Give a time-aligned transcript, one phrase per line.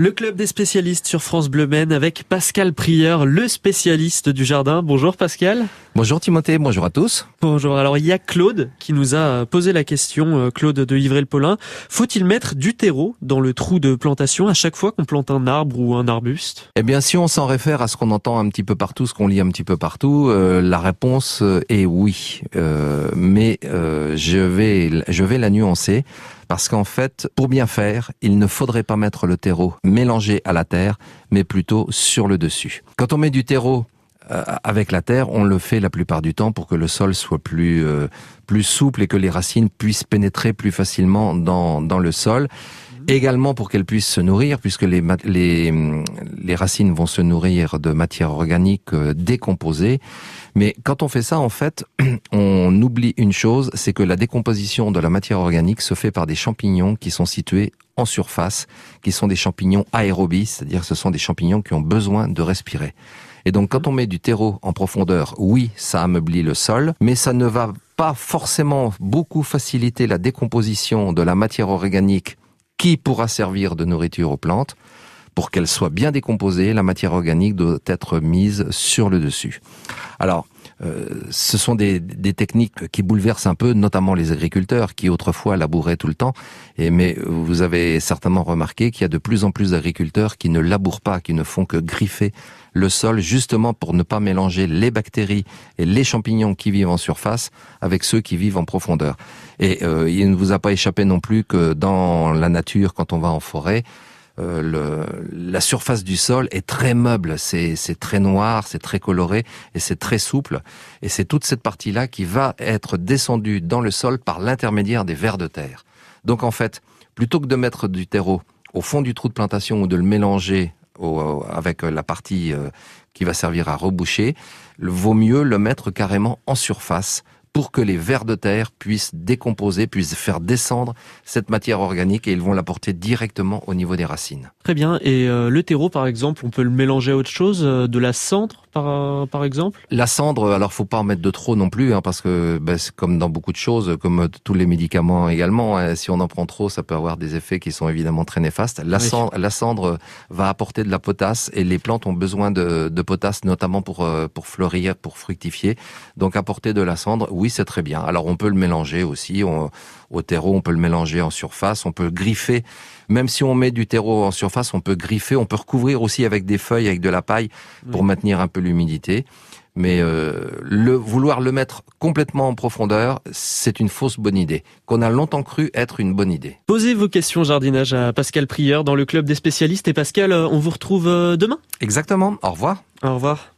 [0.00, 4.82] Le club des spécialistes sur France Bleu Maine avec Pascal Prieur, le spécialiste du jardin.
[4.82, 5.66] Bonjour Pascal.
[5.96, 7.28] Bonjour Timothée, bonjour à tous.
[7.40, 7.76] Bonjour.
[7.76, 11.56] Alors il y a Claude qui nous a posé la question, euh, Claude de Ivray-le-Paulin.
[11.88, 15.46] Faut-il mettre du terreau dans le trou de plantation à chaque fois qu'on plante un
[15.46, 16.68] arbre ou un arbuste?
[16.74, 19.14] Eh bien si on s'en réfère à ce qu'on entend un petit peu partout, ce
[19.14, 22.42] qu'on lit un petit peu partout, euh, la réponse euh, est oui.
[23.14, 26.04] mais je vais je vais la nuancer
[26.48, 30.52] parce qu'en fait, pour bien faire, il ne faudrait pas mettre le terreau mélangé à
[30.52, 30.98] la terre,
[31.30, 32.82] mais plutôt sur le dessus.
[32.96, 33.93] Quand on met du terreau euh,
[34.28, 37.38] avec la terre, on le fait la plupart du temps pour que le sol soit
[37.38, 38.08] plus euh,
[38.46, 42.48] plus souple et que les racines puissent pénétrer plus facilement dans dans le sol.
[43.06, 45.74] Également pour qu'elles puissent se nourrir, puisque les, les,
[46.42, 50.00] les racines vont se nourrir de matière organique euh, décomposée.
[50.54, 51.84] Mais quand on fait ça, en fait,
[52.32, 56.26] on oublie une chose, c'est que la décomposition de la matière organique se fait par
[56.26, 58.68] des champignons qui sont situés en surface,
[59.02, 62.94] qui sont des champignons aérobies, c'est-à-dire ce sont des champignons qui ont besoin de respirer.
[63.44, 67.14] Et donc quand on met du terreau en profondeur, oui, ça ameublit le sol, mais
[67.14, 72.36] ça ne va pas forcément beaucoup faciliter la décomposition de la matière organique
[72.78, 74.76] qui pourra servir de nourriture aux plantes.
[75.34, 79.60] Pour qu'elle soit bien décomposée, la matière organique doit être mise sur le dessus.
[80.18, 80.46] Alors,
[81.30, 82.00] ce sont des,
[82.34, 86.32] techniques qui bouleversent un peu, notamment les agriculteurs qui autrefois labouraient tout le temps.
[86.78, 90.48] Et mais vous avez certainement remarqué qu'il y a de plus en plus d'agriculteurs qui
[90.48, 92.32] ne labourent pas, qui ne font que griffer
[92.74, 95.44] le sol justement pour ne pas mélanger les bactéries
[95.78, 99.16] et les champignons qui vivent en surface avec ceux qui vivent en profondeur.
[99.60, 103.12] Et euh, il ne vous a pas échappé non plus que dans la nature, quand
[103.12, 103.84] on va en forêt,
[104.38, 109.78] euh, la surface du sol est très meuble, c'est très noir, c'est très coloré et
[109.78, 110.60] c'est très souple.
[111.02, 115.14] Et c'est toute cette partie-là qui va être descendue dans le sol par l'intermédiaire des
[115.14, 115.84] vers de terre.
[116.24, 116.82] Donc en fait,
[117.14, 120.02] plutôt que de mettre du terreau au fond du trou de plantation ou de le
[120.02, 120.74] mélanger
[121.50, 122.70] avec la partie euh,
[123.14, 124.34] qui va servir à reboucher,
[124.78, 129.86] vaut mieux le mettre carrément en surface pour que les vers de terre puissent décomposer,
[129.86, 130.92] puissent faire descendre
[131.24, 134.50] cette matière organique et ils vont l'apporter directement au niveau des racines.
[134.64, 134.98] Très bien.
[135.02, 137.98] Et euh, le terreau, par exemple, on peut le mélanger à autre chose, euh, de
[138.00, 141.70] la cendre par, par exemple La cendre, alors faut pas en mettre de trop non
[141.70, 145.28] plus, hein, parce que ben, c'est comme dans beaucoup de choses, comme tous les médicaments
[145.28, 148.24] également, hein, si on en prend trop, ça peut avoir des effets qui sont évidemment
[148.24, 148.82] très néfastes.
[148.84, 149.98] La, cendre, la cendre
[150.28, 154.04] va apporter de la potasse et les plantes ont besoin de, de potasse, notamment pour,
[154.04, 155.76] euh, pour fleurir, pour fructifier.
[156.16, 158.00] Donc apporter de la cendre, oui, c'est très bien.
[158.00, 161.92] Alors on peut le mélanger aussi au terreau, on peut le mélanger en surface, on
[161.92, 162.64] peut griffer.
[163.08, 166.24] Même si on met du terreau en surface, on peut griffer, on peut recouvrir aussi
[166.24, 167.50] avec des feuilles, avec de la paille
[167.90, 169.24] pour maintenir un peu l'humidité.
[169.76, 175.02] Mais euh, le, vouloir le mettre complètement en profondeur, c'est une fausse bonne idée, qu'on
[175.02, 176.58] a longtemps cru être une bonne idée.
[176.66, 179.88] Posez vos questions jardinage à Pascal Prieur dans le club des spécialistes.
[179.88, 182.84] Et Pascal, on vous retrouve euh, demain Exactement, au revoir.
[183.02, 183.53] Au revoir.